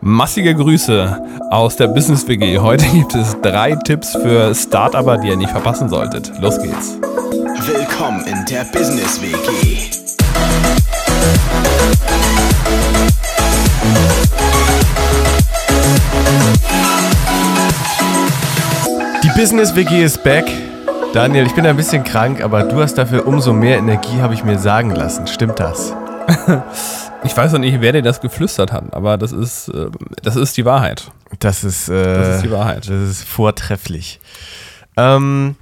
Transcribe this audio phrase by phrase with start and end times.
[0.00, 2.58] Massige Grüße aus der Business WG.
[2.58, 6.32] Heute gibt es drei Tipps für Startupper, die ihr nicht verpassen solltet.
[6.40, 6.98] Los geht's.
[7.66, 9.90] Willkommen in der Business WG.
[19.22, 20.44] Die Business WG ist back.
[21.12, 24.44] Daniel, ich bin ein bisschen krank, aber du hast dafür umso mehr Energie, habe ich
[24.44, 25.26] mir sagen lassen.
[25.26, 25.94] Stimmt das?
[27.24, 29.86] Ich weiß noch nicht, wer dir das geflüstert hat, aber das ist, äh,
[30.22, 31.10] das ist die Wahrheit.
[31.40, 32.88] Das ist, äh, Das ist die Wahrheit.
[32.88, 34.20] Das ist vortrefflich.
[34.96, 35.56] Ähm,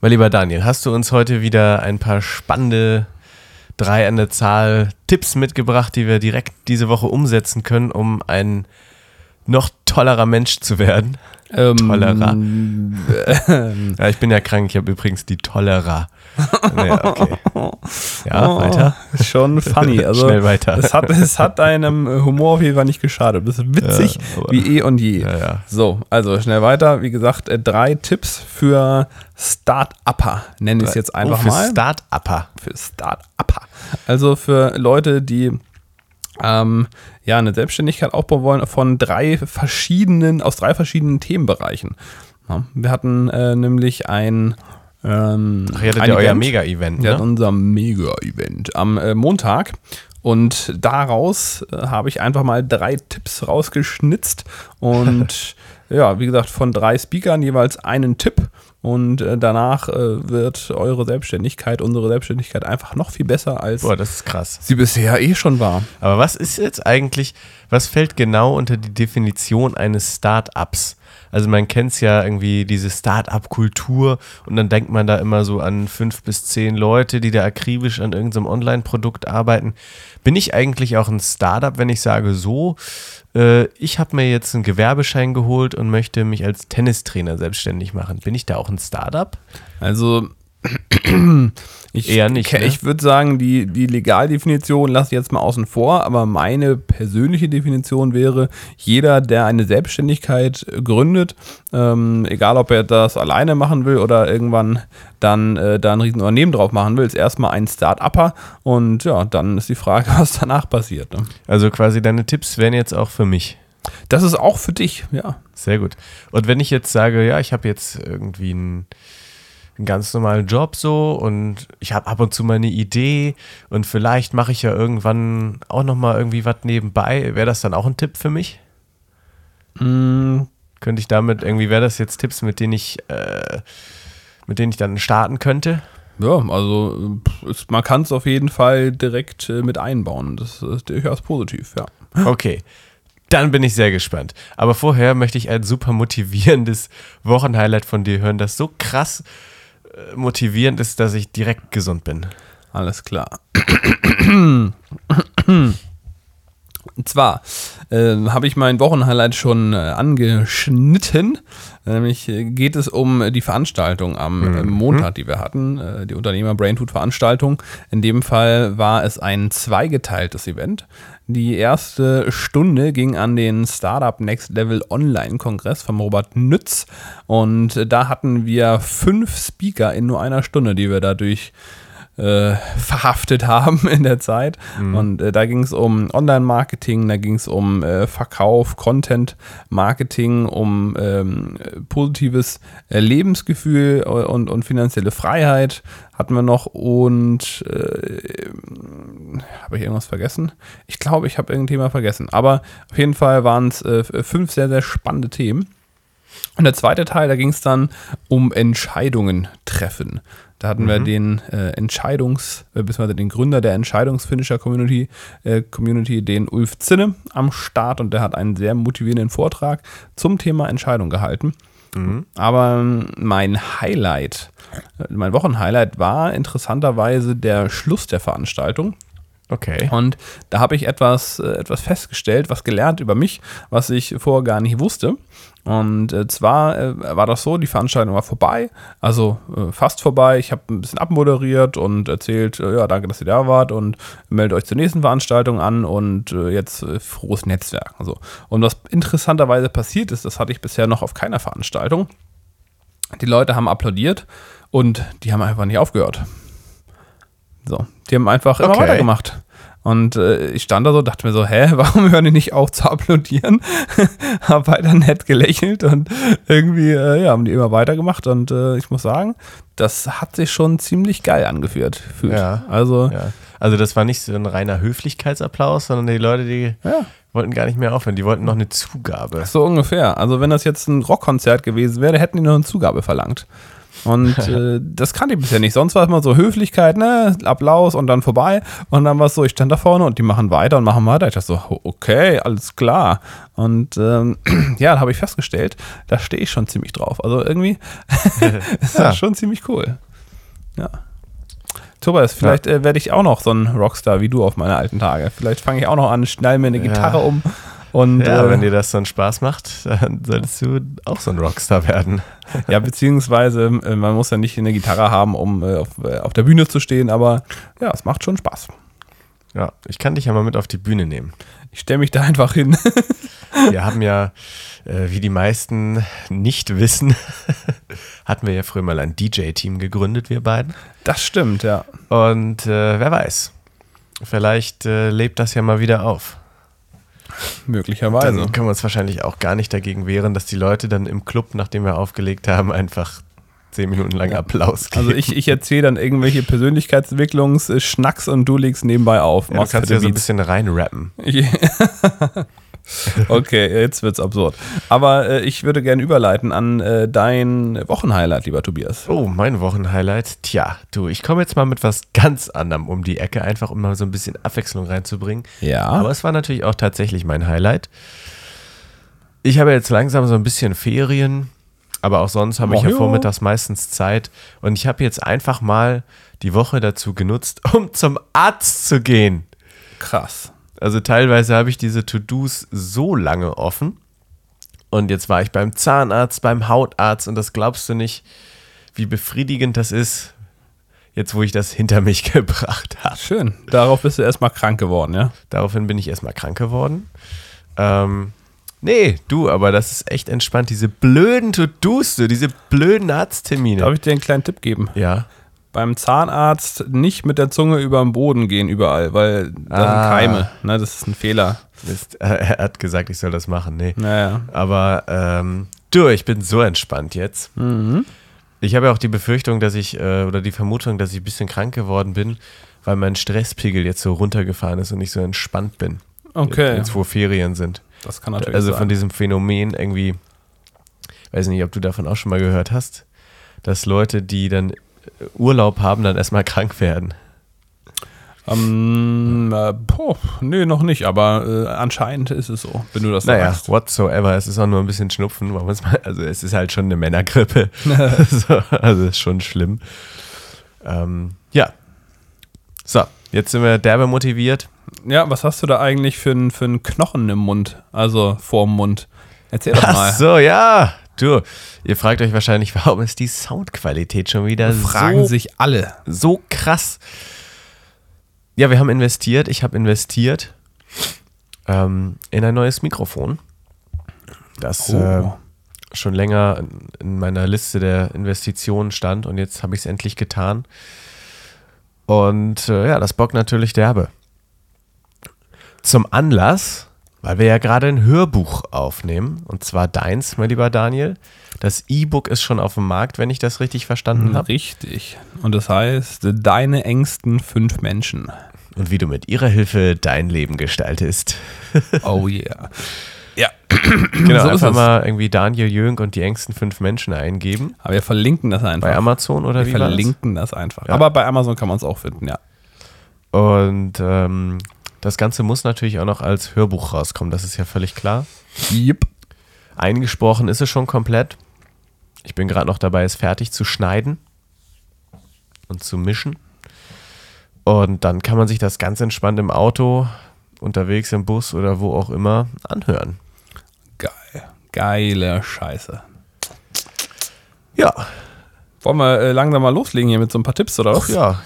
[0.00, 3.06] mein lieber Daniel, hast du uns heute wieder ein paar spannende
[3.76, 8.66] drei an der Zahl Tipps mitgebracht, die wir direkt diese Woche umsetzen können, um ein
[9.46, 11.18] noch tollerer Mensch zu werden?
[11.54, 12.36] Ähm, Tollerer.
[13.98, 16.08] Ja, ich bin ja krank, ich habe übrigens die Tollerer.
[16.76, 17.36] Ja, okay.
[18.24, 18.96] Ja, Oh, weiter.
[19.22, 19.98] Schon funny.
[20.04, 20.78] Also, Schnell weiter.
[20.78, 23.46] Es hat, es hat deinem Humor auf jeden Fall nicht geschadet.
[23.46, 25.20] Das ist witzig Ja, wie eh und je.
[25.20, 25.58] Ja, ja.
[25.66, 27.02] So, also schnell weiter.
[27.02, 29.06] Wie gesagt, äh, drei Tipps für
[29.36, 31.70] Start-Upper, nenne ich es jetzt einfach oh, für mal.
[31.70, 32.48] Start-Upper.
[32.62, 33.62] für Start-Upper.
[34.06, 35.52] Also für Leute, die
[36.42, 36.86] ähm,
[37.24, 41.96] ja eine Selbstständigkeit aufbauen wollen von drei verschiedenen, aus drei verschiedenen Themenbereichen.
[42.48, 44.54] Ja, wir hatten äh, nämlich ein
[45.04, 46.38] ähm, Ach, ihr hattet ja euer Event.
[46.38, 47.30] Mega-Event, Wir hatten ne?
[47.30, 49.72] unser Mega-Event am äh, Montag.
[50.22, 54.44] Und daraus äh, habe ich einfach mal drei Tipps rausgeschnitzt.
[54.78, 55.56] Und
[55.88, 58.48] ja, wie gesagt, von drei Speakern jeweils einen Tipp.
[58.82, 63.96] Und äh, danach äh, wird eure Selbstständigkeit, unsere Selbstständigkeit einfach noch viel besser, als Boah,
[63.96, 64.58] das ist krass.
[64.60, 65.84] sie bisher eh schon war.
[66.00, 67.32] Aber was ist jetzt eigentlich,
[67.70, 70.96] was fällt genau unter die Definition eines Start-ups?
[71.32, 75.60] Also man kennt es ja irgendwie, diese Start-up-Kultur und dann denkt man da immer so
[75.60, 79.74] an fünf bis zehn Leute, die da akribisch an irgendeinem Online-Produkt arbeiten.
[80.22, 82.76] Bin ich eigentlich auch ein Startup, wenn ich sage so,
[83.34, 88.18] äh, ich habe mir jetzt einen Gewerbeschein geholt und möchte mich als Tennistrainer selbstständig machen.
[88.18, 89.36] Bin ich da auch ein Startup?
[89.80, 90.28] Also
[91.92, 92.64] ich, Eher nicht, ne?
[92.64, 97.48] Ich würde sagen, die, die Legaldefinition lasse ich jetzt mal außen vor, aber meine persönliche
[97.48, 101.34] Definition wäre, jeder, der eine Selbstständigkeit gründet,
[101.72, 104.80] ähm, egal ob er das alleine machen will oder irgendwann
[105.20, 109.58] dann äh, da ein Riesenunternehmen drauf machen will, ist erstmal ein Start-Upper und ja, dann
[109.58, 111.12] ist die Frage, was danach passiert.
[111.12, 111.24] Ne?
[111.46, 113.58] Also quasi deine Tipps wären jetzt auch für mich.
[114.08, 115.36] Das ist auch für dich, ja.
[115.54, 115.96] Sehr gut.
[116.30, 118.86] Und wenn ich jetzt sage, ja, ich habe jetzt irgendwie einen,
[119.78, 123.34] einen ganz normalen Job so und ich habe ab und zu mal eine Idee
[123.70, 127.74] und vielleicht mache ich ja irgendwann auch noch mal irgendwie was nebenbei, wäre das dann
[127.74, 128.60] auch ein Tipp für mich?
[129.78, 130.42] Mm,
[130.80, 133.60] Könnte ich damit irgendwie, wäre das jetzt Tipps, mit denen ich, äh,
[134.46, 135.82] mit denen ich dann starten könnte?
[136.18, 140.36] Ja, also es, man kann es auf jeden Fall direkt äh, mit einbauen.
[140.36, 141.86] Das ist durchaus positiv, ja.
[142.26, 142.62] Okay.
[143.28, 144.34] Dann bin ich sehr gespannt.
[144.58, 146.90] Aber vorher möchte ich ein super motivierendes
[147.24, 149.24] Wochenhighlight von dir hören, das so krass
[150.14, 152.26] motivierend ist, dass ich direkt gesund bin.
[152.72, 153.40] Alles klar.
[156.96, 157.42] Und zwar
[157.90, 161.38] äh, habe ich mein Wochenhighlight schon äh, angeschnitten.
[161.84, 166.14] Nämlich äh, geht es um die Veranstaltung am äh, Montag, die wir hatten, äh, die
[166.14, 167.62] Unternehmer Brainfood Veranstaltung.
[167.90, 170.86] In dem Fall war es ein zweigeteiltes Event.
[171.26, 176.86] Die erste Stunde ging an den Startup Next Level Online Kongress vom Robert Nütz
[177.26, 181.52] und da hatten wir fünf Speaker in nur einer Stunde, die wir dadurch
[182.16, 184.58] äh, verhaftet haben in der Zeit.
[184.78, 190.96] Und äh, da ging es um Online-Marketing, da ging es um äh, Verkauf, Content-Marketing, um
[190.98, 191.56] ähm,
[191.88, 198.50] positives äh, Lebensgefühl und, und finanzielle Freiheit hatten wir noch und äh,
[199.62, 200.52] habe ich irgendwas vergessen?
[200.86, 202.28] Ich glaube, ich habe irgendein Thema vergessen.
[202.30, 205.68] Aber auf jeden Fall waren es äh, fünf sehr, sehr spannende Themen.
[206.56, 207.90] Und der zweite Teil, da ging es dann
[208.28, 210.20] um Entscheidungen treffen.
[210.62, 215.08] Da hatten wir den äh, Entscheidungs-, äh, beziehungsweise den Gründer der Entscheidungsfinisher-Community,
[215.42, 219.82] äh, Community, den Ulf Zinne, am Start und der hat einen sehr motivierenden Vortrag
[220.14, 221.54] zum Thema Entscheidung gehalten.
[222.36, 224.52] Aber ähm, mein Highlight,
[224.98, 228.94] äh, mein Wochenhighlight war interessanterweise der Schluss der Veranstaltung.
[229.52, 229.90] Okay.
[229.92, 230.16] Und
[230.48, 234.60] da habe ich etwas, äh, etwas festgestellt, was gelernt über mich, was ich vorher gar
[234.62, 235.16] nicht wusste.
[235.64, 238.70] Und äh, zwar äh, war das so, die Veranstaltung war vorbei,
[239.00, 240.38] also äh, fast vorbei.
[240.38, 243.98] Ich habe ein bisschen abmoderiert und erzählt, äh, ja, danke, dass ihr da wart und
[244.30, 247.94] meldet euch zur nächsten Veranstaltung an und äh, jetzt frohes Netzwerk.
[247.98, 248.18] Also.
[248.48, 252.08] Und was interessanterweise passiert ist, das hatte ich bisher noch auf keiner Veranstaltung.
[253.20, 254.26] Die Leute haben applaudiert
[254.70, 256.22] und die haben einfach nicht aufgehört.
[257.66, 258.80] So, die haben einfach immer Okay.
[258.80, 259.38] weitergemacht.
[259.84, 262.70] Und äh, ich stand da so, dachte mir so, hä, warum hören die nicht auf
[262.70, 263.60] zu applaudieren?
[264.40, 266.08] Hab weiter nett gelächelt und
[266.46, 268.26] irgendwie, äh, ja, haben die immer weitergemacht.
[268.28, 269.34] Und äh, ich muss sagen,
[269.74, 271.96] das hat sich schon ziemlich geil angefühlt.
[271.96, 272.34] Fühlt.
[272.34, 272.62] Ja.
[272.68, 273.32] Also, Ja.
[273.58, 277.06] Also das war nicht so ein reiner Höflichkeitsapplaus, sondern die Leute, die ja.
[277.32, 278.16] wollten gar nicht mehr aufhören.
[278.16, 279.46] Die wollten noch eine Zugabe.
[279.46, 280.18] So ungefähr.
[280.18, 283.46] Also wenn das jetzt ein Rockkonzert gewesen wäre, hätten die noch eine Zugabe verlangt.
[284.04, 285.72] Und äh, das kannte ich bisher nicht.
[285.74, 288.62] Sonst war es mal so Höflichkeit, ne, Applaus und dann vorbei.
[288.90, 291.06] Und dann war es so, ich stand da vorne und die machen weiter und machen
[291.06, 291.28] weiter.
[291.28, 293.20] Ich dachte so, okay, alles klar.
[293.54, 294.38] Und ähm,
[294.78, 295.76] ja, da habe ich festgestellt,
[296.08, 297.22] da stehe ich schon ziemlich drauf.
[297.22, 297.78] Also irgendwie
[298.80, 299.04] ist Ja.
[299.04, 299.98] das schon ziemlich cool.
[300.76, 300.88] Ja.
[302.00, 304.98] Tobias, vielleicht äh, werde ich auch noch so ein Rockstar wie du auf meine alten
[304.98, 305.30] Tage.
[305.30, 306.82] Vielleicht fange ich auch noch an, schnall mir eine Ja.
[306.82, 307.42] Gitarre um.
[307.92, 311.30] Und Ja, äh, wenn dir das so einen Spaß macht, dann solltest du auch so
[311.30, 312.22] ein Rockstar werden.
[312.68, 316.34] Ja, beziehungsweise äh, man muss ja nicht eine Gitarre haben, um äh, auf, äh, auf
[316.34, 317.44] der Bühne zu stehen, aber
[317.80, 318.68] ja, es macht schon Spaß.
[319.54, 321.32] Ja, ich kann dich ja mal mit auf die Bühne nehmen.
[321.70, 322.76] Ich stelle mich da einfach hin.
[323.70, 324.32] Wir haben ja,
[324.84, 327.14] äh, wie die meisten nicht wissen,
[328.24, 330.74] hatten wir ja früher mal ein DJ-Team gegründet, wir beiden.
[331.04, 331.84] Das stimmt, ja.
[332.08, 333.52] Und äh, wer weiß,
[334.22, 336.38] vielleicht äh, lebt das ja mal wieder auf.
[337.66, 338.38] Möglicherweise.
[338.38, 341.24] Dann können wir uns wahrscheinlich auch gar nicht dagegen wehren, dass die Leute dann im
[341.24, 343.22] Club, nachdem wir aufgelegt haben, einfach
[343.72, 345.06] zehn Minuten lang Applaus geben.
[345.06, 349.48] Also ich, ich erzähle dann irgendwelche Persönlichkeitsentwicklungs-Schnacks und du legst nebenbei auf.
[349.48, 351.10] ja, du kannst ja so ein bisschen reinrappen.
[353.28, 354.56] Okay, jetzt wird's absurd.
[354.88, 359.08] Aber äh, ich würde gerne überleiten an äh, dein Wochenhighlight, lieber Tobias.
[359.08, 360.42] Oh, mein Wochenhighlight.
[360.42, 363.80] Tja, du, ich komme jetzt mal mit was ganz anderem um die Ecke, einfach um
[363.80, 365.44] mal so ein bisschen Abwechslung reinzubringen.
[365.60, 365.84] Ja.
[365.86, 367.88] Aber es war natürlich auch tatsächlich mein Highlight.
[369.44, 371.50] Ich habe jetzt langsam so ein bisschen Ferien,
[372.02, 372.90] aber auch sonst habe ich ja.
[372.90, 374.30] vormittags meistens Zeit.
[374.60, 376.02] Und ich habe jetzt einfach mal
[376.42, 379.46] die Woche dazu genutzt, um zum Arzt zu gehen.
[379.98, 380.52] Krass.
[380.80, 383.98] Also teilweise habe ich diese To-Dos so lange offen.
[384.90, 388.26] Und jetzt war ich beim Zahnarzt, beim Hautarzt und das glaubst du nicht,
[388.94, 390.34] wie befriedigend das ist,
[391.14, 393.16] jetzt wo ich das hinter mich gebracht habe.
[393.16, 393.54] Schön.
[393.70, 395.32] Darauf bist du erstmal krank geworden, ja?
[395.48, 397.08] Daraufhin bin ich erstmal krank geworden.
[397.78, 398.32] Ähm,
[398.82, 400.68] nee, du, aber das ist echt entspannt.
[400.68, 403.80] Diese blöden To-Dos, diese blöden Arzttermine.
[403.80, 404.88] Darf ich dir einen kleinen Tipp geben?
[404.94, 405.24] ja.
[405.72, 410.10] beim Zahnarzt nicht mit der Zunge über den Boden gehen überall, weil da sind Ah.
[410.10, 410.50] Keime.
[410.62, 411.58] Ne, das ist ein Fehler.
[411.84, 412.16] Mist.
[412.20, 413.78] Er hat gesagt, ich soll das machen.
[413.78, 413.94] Nee.
[413.96, 414.42] Naja.
[414.52, 417.50] Aber ähm, du, ich bin so entspannt jetzt.
[418.60, 421.24] Ich habe ja auch die Befürchtung, dass ich, äh, oder die Vermutung, dass ich ein
[421.24, 422.36] bisschen krank geworden bin,
[422.84, 426.00] weil mein Stresspegel jetzt so runtergefahren ist und ich so entspannt bin.
[426.34, 426.76] Okay.
[426.76, 427.82] Jetzt, wo Ferien sind.
[428.04, 428.78] Das kann natürlich Also sein.
[428.78, 430.14] von diesem Phänomen irgendwie,
[431.32, 433.04] weiß nicht, ob du davon auch schon mal gehört hast,
[433.62, 434.74] dass Leute, die dann äh,
[435.34, 437.14] Urlaub haben, dann erstmal krank werden.
[438.48, 443.24] ähm, äh, boah, nee, noch nicht, aber äh, anscheinend ist es so, wenn du das
[443.24, 443.68] Naja, sagst.
[443.68, 444.34] whatsoever.
[444.36, 445.52] Es ist auch nur ein bisschen Schnupfen.
[445.54, 447.70] wir es mal- Also es ist halt schon eine Männergrippe.
[448.30, 449.78] so, also ist schon schlimm.
[450.84, 451.72] Ähm, ja.
[452.84, 454.68] So, jetzt sind wir derbe motiviert.
[455.06, 457.82] Ja, was hast du da eigentlich für einen für einen Knochen im Mund?
[457.92, 459.08] Also vorm Mund.
[459.50, 460.10] Erzähl doch mal.
[460.10, 460.94] Ach so, ja.
[461.16, 461.40] Du,
[461.84, 465.92] ihr fragt euch wahrscheinlich, warum ist die Soundqualität schon wieder Fragen so, sich alle.
[466.06, 466.98] so krass?
[468.56, 469.48] Ja, wir haben investiert.
[469.48, 470.54] Ich habe investiert
[471.68, 473.38] ähm, in ein neues Mikrofon.
[474.60, 474.96] Das Oh.
[474.98, 475.22] äh,
[475.94, 480.16] schon länger in- in meiner Liste der Investitionen stand und jetzt habe ich es endlich
[480.16, 480.64] getan.
[482.06, 484.08] Und äh, ja, das bockt natürlich derbe.
[485.82, 486.88] Zum Anlass,
[487.22, 491.16] weil wir ja gerade ein Hörbuch aufnehmen, und zwar deins, mein lieber Daniel.
[491.60, 494.48] Das E-Book ist schon auf dem Markt, wenn ich das richtig verstanden habe.
[494.48, 495.18] Richtig.
[495.42, 498.32] Und das heißt, deine engsten fünf Menschen.
[498.74, 501.36] Und wie du mit ihrer Hilfe dein Leben gestaltest.
[502.02, 502.70] Oh yeah.
[503.36, 503.48] Ja.
[504.12, 507.74] Genau, So einfach mal irgendwie Daniel Jönk und die engsten fünf Menschen eingeben.
[507.78, 508.88] Aber wir verlinken das einfach.
[508.88, 509.80] Bei Amazon oder wir wie das?
[509.80, 510.86] verlinken das einfach.
[510.88, 510.94] Ja.
[510.94, 512.38] Aber bei Amazon kann man es auch finden, ja.
[513.32, 514.58] Und ähm,
[515.00, 518.26] das Ganze muss natürlich auch noch als Hörbuch rauskommen, das ist ja völlig klar.
[518.70, 519.00] Yep.
[519.76, 521.36] Eingesprochen ist es schon komplett.
[522.24, 524.18] Ich bin gerade noch dabei, es fertig zu schneiden
[525.68, 526.36] und zu mischen.
[527.64, 530.06] Und dann kann man sich das ganz entspannt im Auto,
[530.60, 533.18] unterwegs im Bus oder wo auch immer anhören.
[534.02, 534.42] Geil.
[534.72, 536.02] Geile Scheiße.
[537.76, 537.94] Ja,
[538.82, 541.04] Wollen wir äh, langsam mal loslegen hier mit so ein paar Tipps oder was?
[541.04, 541.42] ach ja,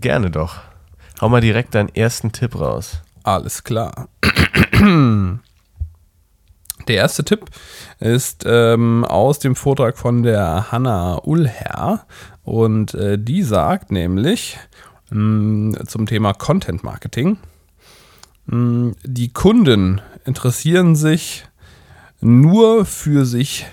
[0.00, 0.54] gerne doch.
[1.20, 3.02] Hau mal direkt deinen ersten Tipp raus.
[3.24, 4.08] Alles klar.
[6.86, 7.46] Der erste Tipp
[7.98, 12.06] ist ähm, aus dem Vortrag von der Hanna Ullherr
[12.44, 14.56] und äh, die sagt nämlich
[15.10, 17.38] mh, zum Thema Content Marketing,
[18.46, 21.47] mh, die Kunden interessieren sich
[22.20, 23.66] nur für sich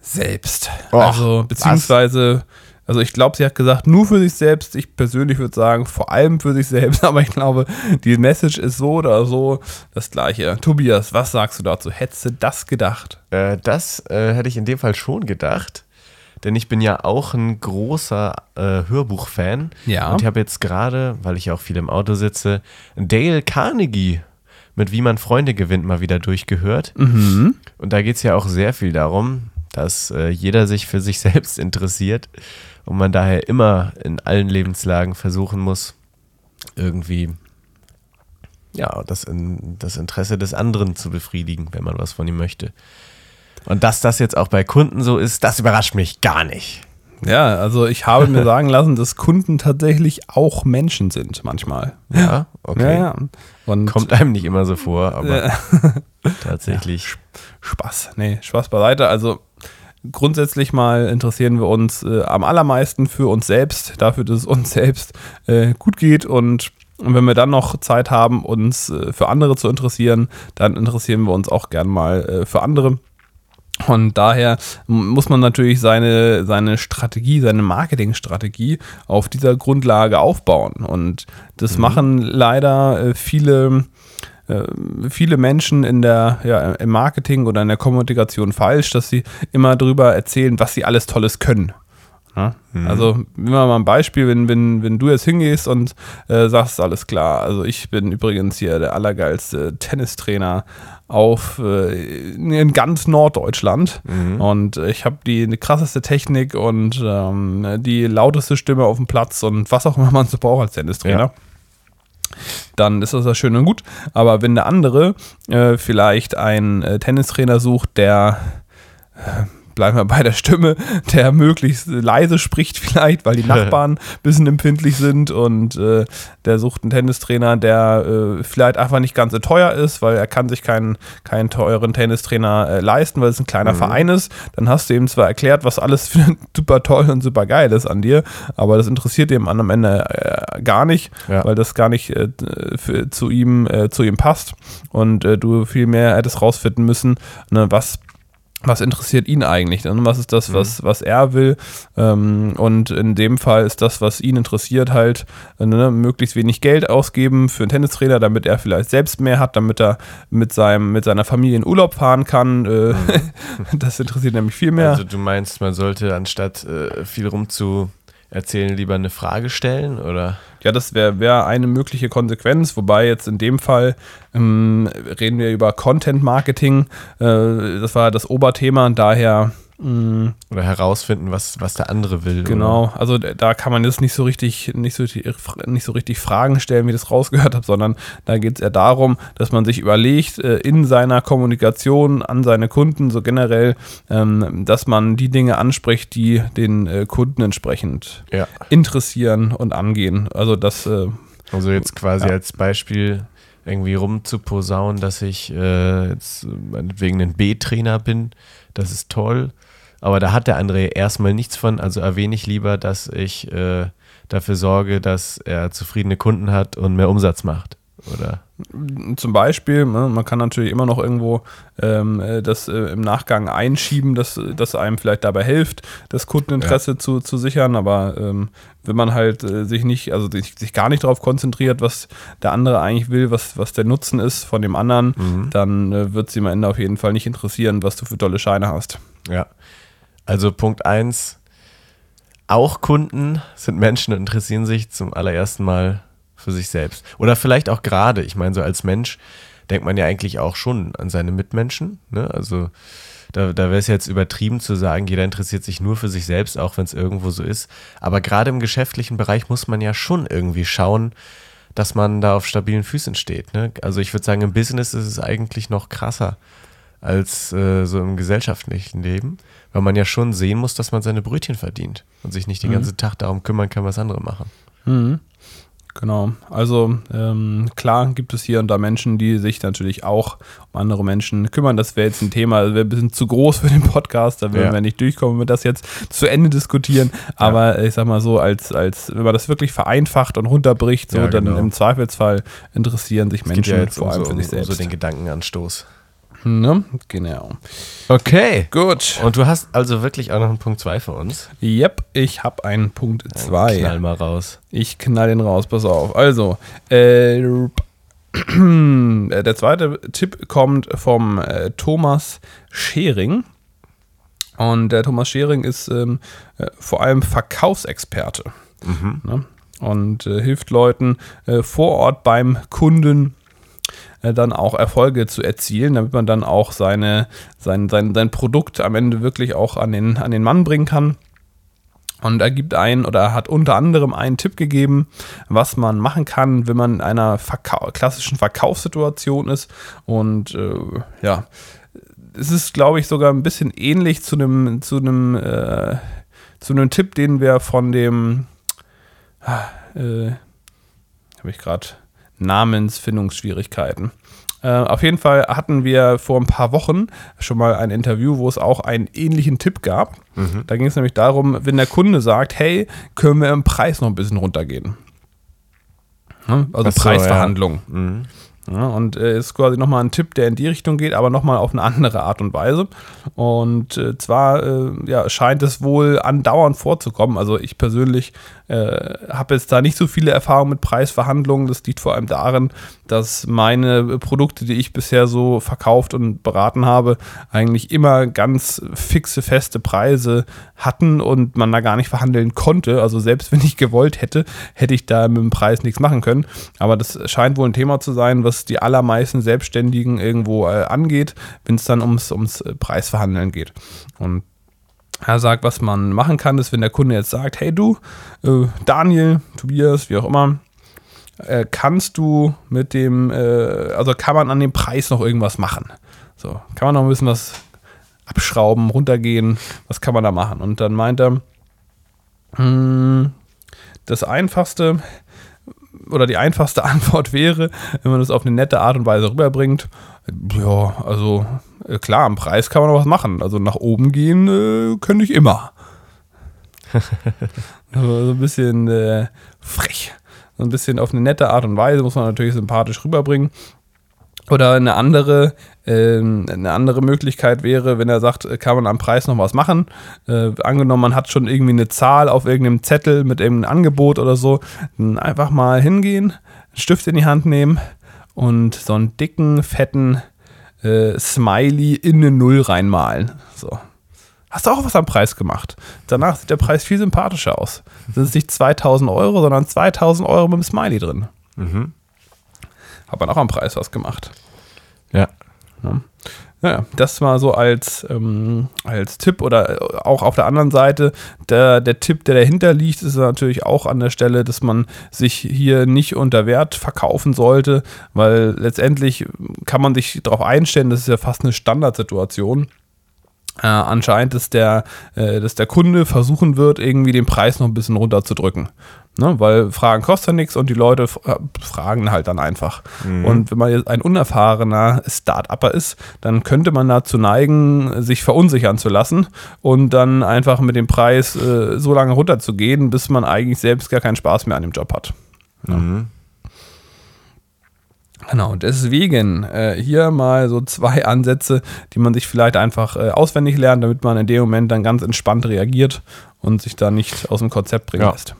[0.00, 0.70] selbst.
[0.92, 2.44] Och, also beziehungsweise,
[2.86, 4.76] also ich glaube, sie hat gesagt, nur für sich selbst.
[4.76, 7.66] Ich persönlich würde sagen, vor allem für sich selbst, aber ich glaube,
[8.04, 9.60] die Message ist so oder so
[9.92, 10.56] das gleiche.
[10.60, 11.90] Tobias, was sagst du dazu?
[11.90, 13.18] Hättest du das gedacht?
[13.30, 15.84] Äh, das äh, hätte ich in dem Fall schon gedacht.
[16.42, 19.70] Denn ich bin ja auch ein großer äh, Hörbuch-Fan.
[19.86, 20.12] Ja.
[20.12, 22.60] Und ich habe jetzt gerade, weil ich ja auch viel im Auto sitze,
[22.96, 24.20] Dale Carnegie
[24.76, 26.92] mit Wie man Freunde gewinnt mal wieder durchgehört.
[26.96, 27.56] Mhm.
[27.78, 31.18] Und da geht es ja auch sehr viel darum, dass äh, jeder sich für sich
[31.20, 32.28] selbst interessiert
[32.84, 35.94] und man daher immer in allen Lebenslagen versuchen muss,
[36.76, 37.30] irgendwie
[38.74, 42.72] ja, das, in, das Interesse des anderen zu befriedigen, wenn man was von ihm möchte.
[43.66, 46.82] Und dass das jetzt auch bei Kunden so ist, das überrascht mich gar nicht.
[47.26, 51.94] Ja, also ich habe mir sagen lassen, dass Kunden tatsächlich auch Menschen sind manchmal.
[52.12, 52.94] Ja, okay.
[52.94, 53.14] Ja, ja.
[53.66, 55.50] Und Kommt einem nicht immer so vor, aber
[56.42, 57.16] tatsächlich.
[57.60, 58.10] Spaß.
[58.16, 59.08] Nee, Spaß beiseite.
[59.08, 59.40] Also
[60.10, 64.70] grundsätzlich mal interessieren wir uns äh, am allermeisten für uns selbst, dafür, dass es uns
[64.72, 65.12] selbst
[65.46, 69.56] äh, gut geht und und wenn wir dann noch Zeit haben, uns äh, für andere
[69.56, 72.98] zu interessieren, dann interessieren wir uns auch gern mal äh, für andere.
[73.88, 80.74] Und daher muss man natürlich seine, seine Strategie, seine Marketingstrategie auf dieser Grundlage aufbauen.
[80.74, 81.26] Und
[81.56, 83.84] das machen leider äh, viele,
[84.46, 84.62] äh,
[85.10, 89.74] viele Menschen in der, ja, im Marketing oder in der Kommunikation falsch, dass sie immer
[89.74, 91.72] darüber erzählen, was sie alles Tolles können.
[92.36, 92.54] Ja?
[92.86, 95.94] Also, nehmen wir mal ein Beispiel, wenn, wenn, wenn du jetzt hingehst und
[96.28, 100.64] äh, sagst, alles klar, also ich bin übrigens hier der allergeilste Tennistrainer
[101.08, 104.00] auf äh, in ganz Norddeutschland
[104.38, 109.06] und äh, ich habe die, die krasseste Technik und ähm, die lauteste Stimme auf dem
[109.06, 111.32] Platz und was auch immer man so braucht als Tennistrainer Ja.
[112.76, 113.82] dann ist das ja schön und gut.
[114.14, 115.14] Aber wenn der andere
[115.48, 118.38] äh, vielleicht einen äh, Tennistrainer sucht, der,
[119.14, 120.76] äh, bleiben wir bei der Stimme,
[121.12, 126.04] der möglichst leise spricht vielleicht, weil die Nachbarn ein bisschen empfindlich sind und äh,
[126.44, 128.04] der sucht einen Tennistrainer, der
[128.40, 131.92] äh, vielleicht einfach nicht ganz so teuer ist, weil er kann sich keinen, keinen teuren
[131.92, 134.32] Tennistrainer äh, leisten, weil es ein kleiner Verein ist.
[134.56, 136.24] Dann hast du ihm zwar erklärt, was alles für
[136.56, 138.22] super toll und super geil ist an dir,
[138.56, 140.04] aber das interessiert dem am Ende
[140.56, 141.44] äh, gar nicht, Ja.
[141.44, 142.28] weil das gar nicht äh,
[142.76, 144.54] für, zu, ihm, äh, zu ihm passt
[144.90, 147.16] und äh, du viel mehr hättest rausfinden müssen,
[147.50, 147.98] ne, was
[148.64, 149.84] was interessiert ihn eigentlich?
[149.84, 149.92] Ne?
[149.98, 151.56] Was ist das, was, was er will?
[151.96, 155.26] Ähm, und in dem Fall ist das, was ihn interessiert, halt
[155.58, 159.56] äh, ne, möglichst wenig Geld ausgeben für einen Tennistrainer, damit er vielleicht selbst mehr hat,
[159.56, 159.98] damit er
[160.30, 162.66] mit, seinem, mit seiner Familie in Urlaub fahren kann.
[162.66, 162.94] Äh,
[163.72, 164.90] das interessiert nämlich viel mehr.
[164.90, 167.90] Also du meinst, man sollte anstatt äh, viel rum zu
[168.34, 170.38] erzählen, lieber eine Frage stellen, oder?
[170.62, 173.96] Ja, das wäre wär eine mögliche Konsequenz, wobei jetzt in dem Fall
[174.34, 174.88] ähm,
[175.20, 176.86] reden wir über Content Marketing.
[177.20, 182.44] Äh, das war das Oberthema, daher mh, Oder herausfinden, was, was der andere will.
[182.44, 185.04] Genau, also d- da kann man jetzt nicht so richtig, nicht so,
[185.66, 188.70] nicht so richtig Fragen stellen, wie ich das rausgehört habe, sondern da geht es eher
[188.70, 193.74] darum, dass man sich überlegt, äh, in seiner Kommunikation an seine Kunden, so generell,
[194.10, 198.38] ähm, dass man die Dinge anspricht, die den äh, Kunden entsprechend Oder?
[198.38, 198.48] Ja.
[198.70, 200.28] interessieren und angehen.
[200.32, 201.08] Also das, äh,
[201.52, 202.32] Also jetzt quasi Ja.
[202.32, 203.26] als Beispiel
[203.66, 208.30] irgendwie rumzuposaunen, dass ich äh, jetzt meinetwegen ein B-Trainer bin,
[208.74, 209.52] das ist toll.
[210.04, 213.86] Aber da hat der andere erstmal nichts von, also erwähne ich lieber, dass ich äh,
[214.28, 217.78] dafür sorge, dass er zufriedene Kunden hat und mehr Umsatz macht.
[218.12, 218.42] Oder?
[219.16, 221.42] zum Beispiel, ne, man kann natürlich immer noch irgendwo
[221.80, 225.80] ähm, äh, das äh, im Nachgang einschieben, dass, dass einem vielleicht dabei hilft,
[226.10, 228.50] das Kundeninteresse zu, zu sichern, aber ähm,
[228.84, 232.08] wenn man halt äh, sich nicht, also sich, sich gar nicht darauf konzentriert, was
[232.42, 236.30] der andere eigentlich will, was, was der Nutzen ist von dem anderen, dann äh, wird
[236.30, 238.98] sie am Ende auf jeden Fall nicht interessieren, was du für tolle Scheine hast.
[239.28, 239.46] Ja.
[240.26, 241.38] Also Punkt 1,
[242.46, 246.02] auch Kunden sind Menschen und interessieren sich zum allerersten Mal
[246.36, 247.04] für sich selbst.
[247.18, 249.18] Oder vielleicht auch gerade, ich meine, so als Mensch
[249.70, 251.98] denkt man ja eigentlich auch schon an seine Mitmenschen.
[252.10, 252.28] Ne?
[252.32, 252.70] Also
[253.32, 256.58] da, da wäre es jetzt übertrieben zu sagen, jeder interessiert sich nur für sich selbst,
[256.58, 257.70] auch wenn es irgendwo so ist.
[258.00, 261.12] Aber gerade im geschäftlichen Bereich muss man ja schon irgendwie schauen,
[261.74, 263.52] dass man da auf stabilen Füßen steht.
[263.54, 263.72] Ne?
[263.82, 266.36] Also ich würde sagen, im Business ist es eigentlich noch krasser
[267.04, 269.36] als äh, so im gesellschaftlichen Leben,
[269.72, 272.72] weil man ja schon sehen muss, dass man seine Brötchen verdient und sich nicht den
[272.72, 274.46] ganzen Tag darum kümmern kann, was andere machen.
[275.96, 276.32] Genau.
[276.50, 280.38] Also ähm, klar gibt es hier und da Menschen, die sich natürlich auch
[280.72, 281.76] um andere Menschen kümmern.
[281.76, 284.52] Das wäre jetzt ein Thema, das wäre ein bisschen zu groß für den Podcast, da
[284.52, 284.72] würden Ja.
[284.72, 287.12] wir nicht durchkommen, wenn wir das jetzt zu Ende diskutieren.
[287.36, 291.18] Aber ich sag mal so, als, als wenn man das wirklich vereinfacht und runterbricht, so
[291.18, 291.58] Ja, dann genau.
[291.58, 292.42] im Zweifelsfall
[292.72, 294.72] interessieren sich Es Menschen ja vor allem um für sich um selbst.
[294.72, 295.86] so den Gedankenanstoß.
[296.44, 296.84] Ne?
[297.08, 297.50] Genau.
[298.08, 298.68] Okay.
[298.70, 299.20] Gut.
[299.22, 301.48] Und du hast also wirklich auch noch einen Punkt 2 für uns?
[301.62, 303.78] Yep, ich habe einen Punkt 2.
[303.78, 304.60] Knall mal raus.
[304.70, 306.14] Ich knall den raus, pass auf.
[306.16, 306.58] Also,
[306.90, 307.40] äh,
[308.56, 313.44] der zweite Tipp kommt vom äh, Thomas Schering.
[314.56, 316.20] Und der Thomas Schering ist ähm,
[316.58, 318.44] äh, vor allem Verkaufsexperte.
[319.24, 319.44] Ne?
[319.80, 323.43] Und äh, hilft Leuten äh, vor Ort beim Kunden äh,
[324.32, 327.28] dann auch Erfolge zu erzielen, damit man dann auch seine,
[327.58, 331.16] sein, sein, sein Produkt am Ende wirklich auch an den, an den Mann bringen kann.
[332.22, 335.08] Und er gibt einen oder hat unter anderem einen Tipp gegeben,
[335.48, 339.70] was man machen kann, wenn man in einer Verkau klassischen Verkaufssituation ist.
[340.06, 341.46] Und äh, ja,
[342.38, 345.96] es ist, glaube ich, sogar ein bisschen ähnlich zu einem, zu einem, äh,
[346.60, 348.46] zu einem Tipp, den wir von dem,
[349.40, 349.64] ah,
[349.94, 350.32] äh,
[351.38, 351.88] habe ich gerade
[352.38, 354.10] Namensfindungsschwierigkeiten.
[354.62, 358.48] Äh, auf jeden Fall hatten wir vor ein paar Wochen schon mal ein Interview, wo
[358.48, 360.16] es auch einen ähnlichen Tipp gab.
[360.66, 364.08] Da ging es nämlich darum, wenn der Kunde sagt, hey, können wir im Preis noch
[364.08, 364.96] ein bisschen runtergehen?
[366.48, 366.66] Ne?
[366.72, 367.80] Also so, Preisverhandlungen.
[367.88, 367.94] ja.
[367.94, 368.22] Mhm.
[368.70, 371.58] Ja, und äh, ist quasi nochmal ein Tipp, der in die Richtung geht, aber nochmal
[371.58, 372.88] auf eine andere Art und Weise.
[373.34, 377.36] Und äh, zwar äh, ja, scheint es wohl andauernd vorzukommen.
[377.36, 378.32] Also ich persönlich
[378.68, 381.66] äh, habe jetzt da nicht so viele Erfahrungen mit Preisverhandlungen.
[381.66, 382.70] Das liegt vor allem darin,
[383.06, 387.18] dass meine Produkte, die ich bisher so verkauft und beraten habe,
[387.50, 393.02] eigentlich immer ganz fixe, feste Preise hatten und man da gar nicht verhandeln konnte.
[393.02, 396.46] Also selbst wenn ich gewollt hätte, hätte ich da mit dem Preis nichts machen können.
[396.78, 401.34] Aber das scheint wohl ein Thema zu sein, was die allermeisten Selbstständigen irgendwo äh, angeht,
[401.64, 403.72] wenn es dann ums, ums äh, Preisverhandeln geht.
[404.18, 404.44] Und
[405.26, 407.98] er sagt, was man machen kann, ist, wenn der Kunde jetzt sagt, hey du,
[408.42, 410.58] äh, Daniel, Tobias, wie auch immer,
[411.38, 413.34] äh, kannst du mit dem, äh,
[413.96, 415.92] also kann man an dem Preis noch irgendwas machen?
[416.36, 417.54] So, kann man noch ein bisschen was
[418.26, 419.58] abschrauben, runtergehen,
[419.88, 420.60] was kann man da machen?
[420.60, 421.40] Und dann meint er,
[422.56, 423.32] hm,
[424.06, 425.00] das einfachste
[426.10, 427.70] oder die einfachste Antwort wäre,
[428.02, 429.88] wenn man das auf eine nette Art und Weise rüberbringt,
[430.58, 431.44] ja, also
[431.86, 433.42] äh, klar, am Preis kann man noch was machen.
[433.42, 435.72] Also nach oben gehen äh, könnte ich immer.
[437.92, 439.26] also so ein bisschen äh,
[439.60, 440.12] frech.
[440.56, 443.50] So ein bisschen auf eine nette Art und Weise muss man natürlich sympathisch rüberbringen.
[444.50, 445.54] Oder eine andere,
[445.86, 449.54] ähm, eine andere Möglichkeit wäre, wenn er sagt, äh, kann man am Preis noch was
[449.54, 449.86] machen.
[450.28, 454.36] Äh, angenommen, man hat schon irgendwie eine Zahl auf irgendeinem Zettel mit irgendeinem Angebot oder
[454.36, 454.60] so,
[454.98, 457.80] dann einfach mal hingehen, einen Stift in die Hand nehmen
[458.34, 460.20] und so einen dicken, fetten
[460.82, 463.32] äh, Smiley in eine Null reinmalen.
[463.54, 463.78] So.
[464.50, 465.76] Hast du auch was am Preis gemacht?
[466.06, 467.82] Danach sieht der Preis viel sympathischer aus.
[468.14, 471.26] Das ist nicht 2000 Euro, sondern 2000 Euro mit einem Smiley drin.
[473.14, 474.32] Hat man auch am Preis was gemacht.
[475.12, 475.28] Ja.
[476.62, 481.12] Ja, das mal so als, ähm, als Tipp oder auch auf der anderen Seite,
[481.48, 485.34] der, der Tipp, der dahinter liegt, ist natürlich auch an der Stelle, dass man sich
[485.34, 489.26] hier nicht unter Wert verkaufen sollte, weil letztendlich
[489.64, 492.68] kann man sich darauf einstellen, das ist ja fast eine Standardsituation.
[493.62, 494.82] Äh, anscheinend, dass der,
[495.14, 498.70] äh, dass der Kunde versuchen wird, irgendwie den Preis noch ein bisschen runterzudrücken.
[499.16, 499.38] Ne?
[499.38, 502.82] Weil Fragen kosten ja nichts und die Leute äh, fragen halt dann einfach.
[503.04, 508.76] Und wenn man jetzt ein unerfahrener Start-Upper ist, dann könnte man dazu neigen, sich verunsichern
[508.76, 509.28] zu lassen
[509.62, 514.00] und dann einfach mit dem Preis äh, so lange runterzugehen, bis man eigentlich selbst gar
[514.00, 515.12] keinen Spaß mehr an dem Job hat.
[518.30, 523.58] Genau, deswegen äh, hier mal so zwei Ansätze, die man sich vielleicht einfach äh, auswendig
[523.58, 526.02] lernt, damit man in dem Moment dann ganz entspannt reagiert
[526.40, 528.12] und sich da nicht aus dem Konzept bringen Ja.
[528.12, 528.34] lässt.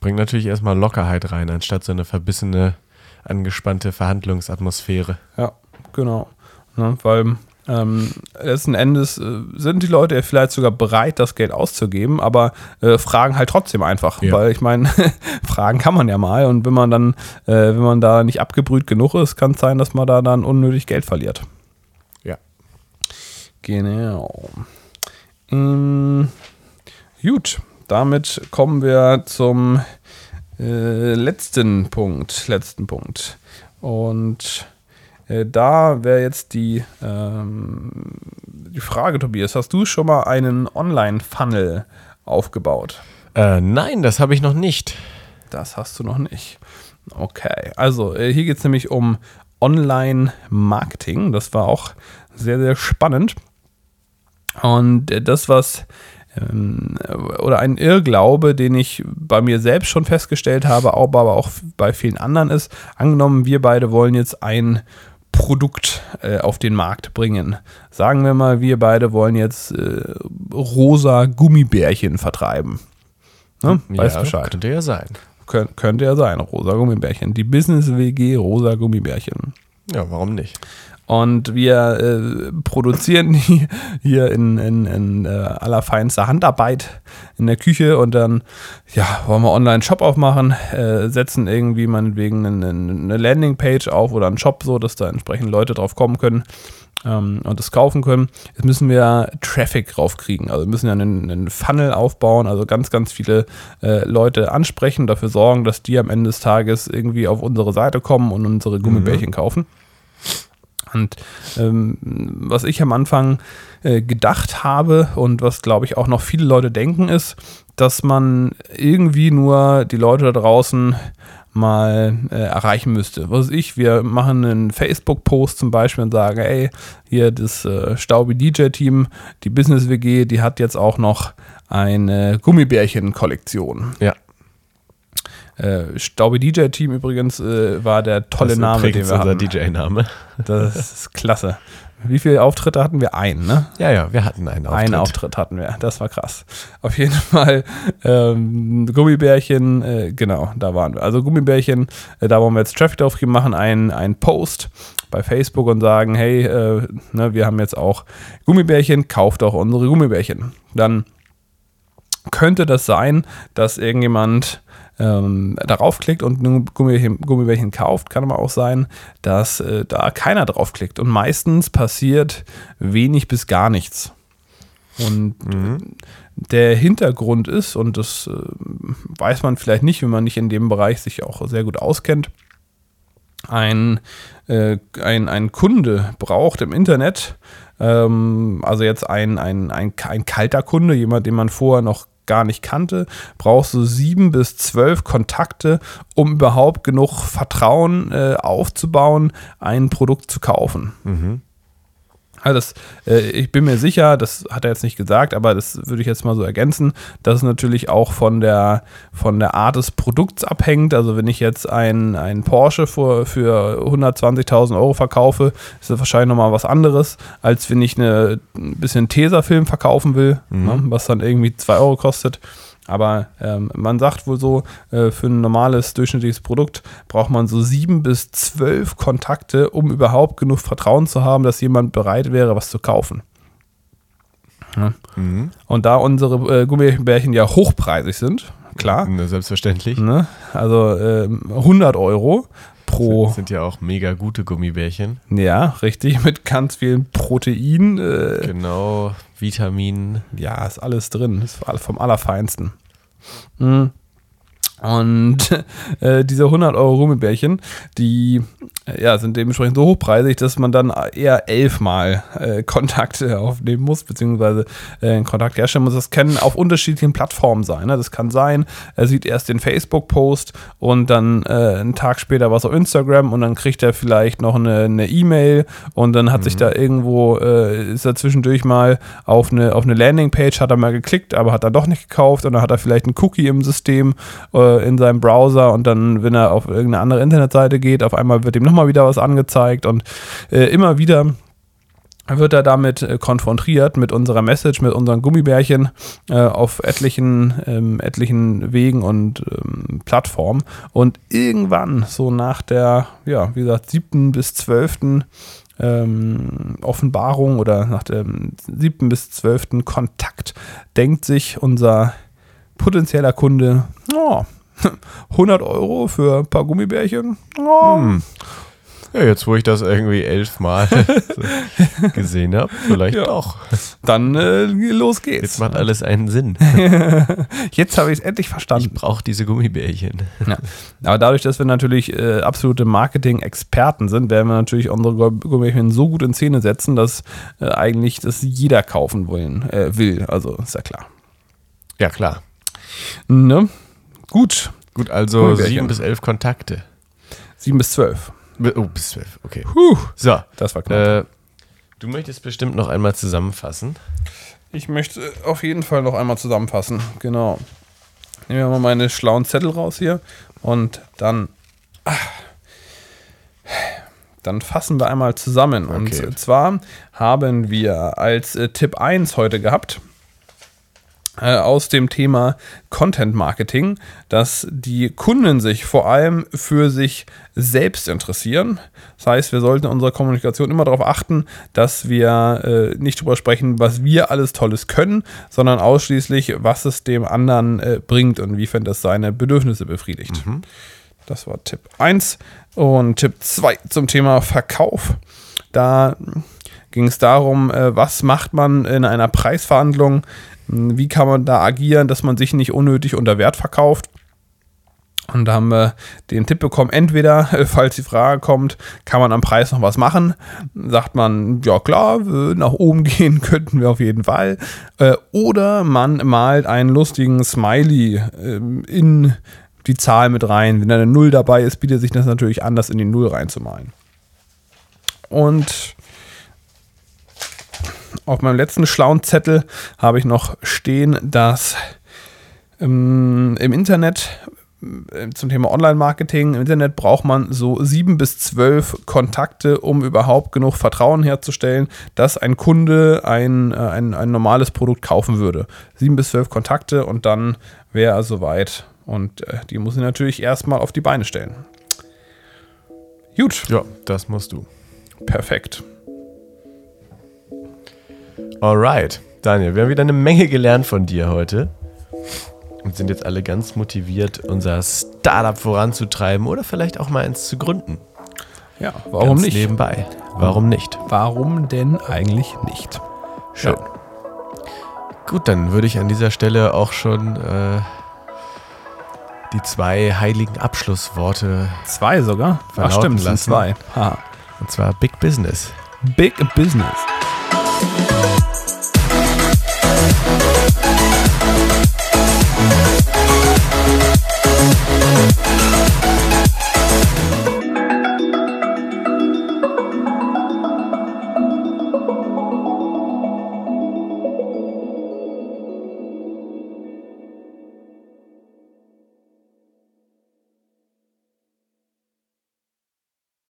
[0.00, 2.74] Bringt natürlich erstmal Lockerheit rein, anstatt so eine verbissene,
[3.24, 5.18] angespannte Verhandlungsatmosphäre.
[5.36, 5.52] Ja,
[5.92, 6.28] genau.
[6.76, 7.36] Ne, weil
[7.68, 12.52] ähm, letzten Endes äh, sind die Leute ja vielleicht sogar bereit, das Geld auszugeben, aber
[12.80, 14.22] äh, fragen halt trotzdem einfach.
[14.22, 14.32] Ja.
[14.32, 14.88] Weil ich meine,
[15.44, 17.14] fragen kann man ja mal und wenn man dann,
[17.46, 20.44] äh, wenn man da nicht abgebrüht genug ist, kann es sein, dass man da dann
[20.44, 21.42] unnötig Geld verliert.
[22.22, 22.38] Ja.
[23.62, 24.48] Genau.
[25.50, 26.28] Ähm,
[27.20, 29.80] gut, damit kommen wir zum
[30.58, 32.48] äh, letzten Punkt.
[32.48, 33.38] Letzten Punkt.
[33.80, 34.66] Und
[35.28, 37.90] äh, da wäre jetzt die, ähm,
[38.46, 41.86] die Frage, Tobias, hast du schon mal einen Online-Funnel
[42.24, 43.02] aufgebaut?
[43.34, 44.96] Äh, nein, das habe ich noch nicht.
[45.50, 46.58] Das hast du noch nicht.
[47.14, 49.18] Okay, also äh, hier geht es nämlich um
[49.60, 51.32] Online-Marketing.
[51.32, 51.92] Das war auch
[52.34, 53.34] sehr, sehr spannend.
[54.62, 55.86] Und äh, das, was
[57.38, 62.16] oder ein Irrglaube, den ich bei mir selbst schon festgestellt habe, aber auch bei vielen
[62.16, 64.82] anderen ist, angenommen, wir beide wollen jetzt ein
[65.32, 67.56] Produkt äh, auf den Markt bringen.
[67.90, 70.14] Sagen wir mal, wir beide wollen jetzt äh,
[70.52, 72.80] rosa Gummibärchen vertreiben.
[73.62, 73.80] Ne?
[73.88, 74.50] Weiß ja, Bescheid.
[74.50, 75.06] Könnte ja sein.
[75.46, 77.34] Kön könnte ja sein, rosa Gummibärchen.
[77.34, 79.54] Die Business WG rosa Gummibärchen.
[79.92, 80.58] Ja, warum nicht?
[81.06, 83.66] Und wir äh, produzieren die
[84.02, 87.00] hier in, in, in äh, allerfeinster Handarbeit
[87.38, 88.42] in der Küche und dann
[88.94, 94.12] ja, wollen wir online einen Shop aufmachen, äh, setzen irgendwie meinetwegen eine, eine Landingpage auf
[94.12, 96.42] oder einen Shop so, dass da entsprechend Leute drauf kommen können
[97.04, 98.28] ähm, und das kaufen können.
[98.56, 100.50] Jetzt müssen wir Traffic raufkriegen.
[100.50, 103.46] Also müssen ja einen, einen Funnel aufbauen, also ganz, ganz viele
[103.82, 108.00] äh, Leute ansprechen, dafür sorgen, dass die am Ende des Tages irgendwie auf unsere Seite
[108.00, 109.34] kommen und unsere Gummibärchen mhm.
[109.34, 109.66] kaufen.
[110.96, 111.16] Und
[111.58, 113.38] ähm, was ich am Anfang
[113.82, 117.36] äh, gedacht habe und was, glaube ich, auch noch viele Leute denken, ist,
[117.76, 120.96] dass man irgendwie nur die Leute da draußen
[121.52, 123.30] mal äh, erreichen müsste.
[123.30, 126.70] Was ich, wir machen einen Facebook-Post zum Beispiel und sagen, ey,
[127.08, 129.08] hier das äh, Staubi DJ-Team,
[129.42, 131.32] die Business WG, die hat jetzt auch noch
[131.68, 133.94] eine Gummibärchen-Kollektion.
[134.00, 134.14] Ja.
[135.56, 139.38] Äh, Staube DJ Team übrigens äh, war der tolle das Name, den wir hatten.
[139.38, 140.06] DJ-Name.
[140.44, 141.56] Das ist klasse.
[142.04, 143.14] Wie viele Auftritte hatten wir?
[143.14, 143.66] Einen, ne?
[143.78, 144.84] Ja, ja, wir hatten einen Auftritt.
[144.84, 145.76] Einen Auftritt hatten wir.
[145.80, 146.44] Das war krass.
[146.82, 147.64] Auf jeden Fall
[148.04, 151.02] ähm, Gummibärchen, äh, genau, da waren wir.
[151.02, 151.86] Also Gummibärchen,
[152.20, 154.68] äh, da wollen wir jetzt Traffic drauf machen, einen, einen Post
[155.10, 158.04] bei Facebook und sagen, hey, äh, ne, wir haben jetzt auch
[158.44, 160.52] Gummibärchen, kauft auch unsere Gummibärchen.
[160.74, 161.06] Dann
[162.30, 164.62] könnte das sein, dass irgendjemand
[164.98, 168.86] ähm, darauf klickt und ein Gummibärchen, Gummibärchen kauft, kann aber auch sein,
[169.22, 170.98] dass äh, da keiner draufklickt.
[170.98, 172.44] Und meistens passiert
[172.78, 174.12] wenig bis gar nichts.
[174.98, 175.78] Und mhm.
[176.34, 178.38] der Hintergrund ist, und das äh,
[179.18, 182.30] weiß man vielleicht nicht, wenn man nicht in dem Bereich sich auch sehr gut auskennt,
[183.48, 184.00] ein,
[184.48, 187.36] äh, ein, ein Kunde braucht im Internet,
[187.78, 192.44] ähm, also jetzt ein, ein, ein, ein kalter Kunde, jemand, den man vorher noch gar
[192.44, 193.06] nicht kannte,
[193.38, 195.80] brauchst du sieben bis zwölf Kontakte,
[196.14, 200.92] um überhaupt genug Vertrauen äh, aufzubauen, ein Produkt zu kaufen.
[201.04, 201.42] Mhm.
[202.42, 202.74] Also das,
[203.06, 206.06] äh, ich bin mir sicher, das hat er jetzt nicht gesagt, aber das würde ich
[206.06, 210.44] jetzt mal so ergänzen, dass es natürlich auch von der, von der Art des Produkts
[210.44, 210.94] abhängt.
[210.94, 216.52] Also wenn ich jetzt ein, Porsche für, für 120.000 Euro verkaufe, ist das wahrscheinlich nochmal
[216.52, 220.64] was anderes, als wenn ich eine, ein bisschen Tesafilm verkaufen will, mhm.
[220.64, 222.40] ne, was dann irgendwie 2 Euro kostet.
[222.86, 227.60] Aber ähm, man sagt wohl so, äh, für ein normales durchschnittliches Produkt braucht man so
[227.60, 232.70] sieben bis zwölf Kontakte, um überhaupt genug Vertrauen zu haben, dass jemand bereit wäre, was
[232.70, 233.22] zu kaufen.
[234.76, 234.92] Ja.
[235.16, 235.50] Mhm.
[235.66, 239.08] Und da unsere äh, Gummibärchen ja hochpreisig sind, klar.
[239.26, 239.98] Selbstverständlich.
[239.98, 240.26] Ne?
[240.52, 242.46] Also äh, 100 Euro
[242.96, 243.26] pro.
[243.26, 245.20] Das sind ja auch mega gute Gummibärchen.
[245.30, 247.98] Ja, richtig, mit ganz vielen Protein.
[247.98, 250.22] Äh, genau, Vitaminen.
[250.36, 252.72] Ja, ist alles drin, ist vom Allerfeinsten.
[253.58, 253.90] Mhm.
[254.82, 255.64] Und
[256.00, 257.60] äh, diese 100 Euro Gummibärchen,
[257.98, 258.42] die
[258.98, 264.64] ja, sind dementsprechend so hochpreisig, dass man dann eher elfmal äh, Kontakte aufnehmen muss, beziehungsweise
[265.00, 265.94] äh, Kontakt herstellen muss.
[265.94, 267.88] Das kann auf unterschiedlichen Plattformen sein.
[267.88, 267.96] Ne?
[267.96, 272.64] Das kann sein, er sieht erst den Facebook-Post und dann äh, einen Tag später was
[272.64, 276.44] auf Instagram und dann kriegt er vielleicht noch eine E-Mail e und dann hat mhm.
[276.44, 280.76] sich da irgendwo, äh, ist er zwischendurch mal auf eine, auf eine Landingpage, hat er
[280.76, 283.48] mal geklickt, aber hat er doch nicht gekauft und dann hat er vielleicht einen Cookie
[283.48, 284.14] im System
[284.54, 288.44] äh, in seinem Browser und dann, wenn er auf irgendeine andere Internetseite geht, auf einmal
[288.44, 290.04] wird ihm nochmal wieder was angezeigt und
[290.52, 291.34] äh, immer wieder
[292.28, 295.88] wird er damit äh, konfrontiert mit unserer Message, mit unseren Gummibärchen
[296.28, 300.64] äh, auf etlichen, ähm, etlichen Wegen und ähm, Plattformen.
[300.92, 305.24] Und irgendwann, so nach der, ja, wie gesagt, siebten bis zwölften
[305.78, 310.54] ähm, Offenbarung oder nach dem siebten bis zwölften Kontakt
[310.96, 312.12] denkt sich unser
[312.76, 313.84] potenzieller Kunde,
[314.14, 314.44] oh,
[315.30, 317.36] 100 Euro für ein paar Gummibärchen.
[317.58, 317.96] Oh.
[317.96, 318.22] Hm.
[319.16, 320.88] Ja, jetzt wo ich das irgendwie elfmal
[322.14, 323.24] gesehen habe, vielleicht ja.
[323.24, 323.56] doch.
[324.02, 325.42] Dann äh, los geht's.
[325.42, 326.58] Jetzt macht alles einen Sinn.
[327.72, 328.90] jetzt habe ich es endlich verstanden.
[328.92, 330.22] Ich brauche diese Gummibärchen.
[330.46, 330.58] Ja.
[331.02, 336.10] Aber dadurch, dass wir natürlich äh, absolute Marketing-Experten sind, werden wir natürlich unsere Gummibärchen so
[336.10, 337.22] gut in Szene setzen, dass
[337.58, 340.26] äh, eigentlich das jeder kaufen wollen, äh, will.
[340.26, 341.06] Also ist ja klar.
[341.98, 342.42] Ja, klar.
[343.28, 343.68] Ne?
[344.30, 344.70] Gut.
[344.94, 346.82] Gut, also sieben bis elf Kontakte.
[347.58, 348.32] 7 bis 12.
[348.76, 349.64] Oh, bis zwölf, okay.
[349.72, 350.98] Puh, So, das war knapp.
[350.98, 351.24] äh,
[351.98, 353.96] du möchtest bestimmt noch einmal zusammenfassen.
[354.72, 357.00] Ich möchte auf jeden Fall noch einmal zusammenfassen.
[357.18, 357.58] Genau.
[358.48, 360.20] Nehmen wir mal meine schlauen Zettel raus hier
[360.62, 361.48] und dann.
[362.04, 362.12] ah,
[364.42, 365.88] Dann fassen wir einmal zusammen.
[365.88, 366.24] Okay.
[366.26, 366.80] Und zwar
[367.12, 370.00] haben wir als äh, Tipp 1 heute gehabt,
[371.36, 372.56] aus dem Thema
[372.90, 378.80] Content Marketing, dass die Kunden sich vor allem für sich selbst interessieren.
[379.16, 383.36] Das heißt, wir sollten in unserer Kommunikation immer darauf achten, dass wir äh, nicht darüber
[383.36, 388.50] sprechen, was wir alles Tolles können, sondern ausschließlich, was es dem anderen äh, bringt und
[388.50, 390.42] inwiefern das seine Bedürfnisse befriedigt.
[391.26, 392.38] Das war Tipp 1.
[392.74, 395.14] Und Tipp 2 zum Thema Verkauf.
[395.72, 396.16] Da
[396.90, 400.22] ging es darum, äh, was macht man in einer Preisverhandlung,
[400.68, 404.10] wie kann man da agieren, dass man sich nicht unnötig unter Wert verkauft.
[405.32, 405.94] Und da haben wir
[406.30, 409.98] den Tipp bekommen, entweder, äh, falls die Frage kommt, kann man am Preis noch was
[409.98, 410.34] machen?
[410.74, 414.58] Sagt man, ja klar, nach oben gehen könnten wir auf jeden Fall.
[414.98, 419.34] Äh, Oder man malt einen lustigen Smiley ähm, in
[419.86, 420.80] die Zahl mit rein.
[420.80, 423.28] Wenn da eine Null dabei ist, bietet sich das natürlich an, das in die Null
[423.28, 423.92] reinzumalen.
[425.28, 425.95] Und
[428.24, 429.64] auf meinem letzten schlauen Zettel
[429.98, 431.76] habe ich noch stehen, dass
[432.80, 434.40] ähm, im Internet
[435.12, 440.52] äh, zum Thema Online-Marketing, im Internet braucht man so sieben bis zwölf Kontakte, um überhaupt
[440.52, 445.66] genug Vertrauen herzustellen, dass ein Kunde ein, äh, ein, ein normales Produkt kaufen würde.
[445.94, 447.56] Sieben bis zwölf Kontakte und dann
[447.92, 448.86] wäre er soweit.
[449.06, 451.54] Und äh, die muss ich natürlich erstmal auf die Beine stellen.
[453.36, 454.66] Gut, Ja, das musst du.
[455.26, 455.82] perfekt.
[458.60, 461.68] Alright, Daniel, wir haben wieder eine Menge gelernt von dir heute
[462.82, 467.58] und sind jetzt alle ganz motiviert, unser Startup voranzutreiben oder vielleicht auch mal eins zu
[467.58, 467.98] gründen.
[468.78, 469.54] Ja, warum ganz nicht?
[469.54, 470.06] Nebenbei.
[470.34, 470.98] Warum nicht?
[471.08, 473.00] Warum denn eigentlich nicht?
[473.54, 473.74] Schön.
[473.74, 473.86] Ja.
[475.26, 477.80] Gut, dann würde ich an dieser Stelle auch schon äh,
[479.52, 482.60] die zwei heiligen Abschlussworte, Zwei sogar?
[482.76, 483.50] Ach stimmt, es sind lassen.
[483.50, 483.74] zwei.
[483.94, 484.18] Ha.
[484.60, 485.72] und zwar Big Business.
[486.16, 486.94] Big Business.
[493.86, 495.55] Thank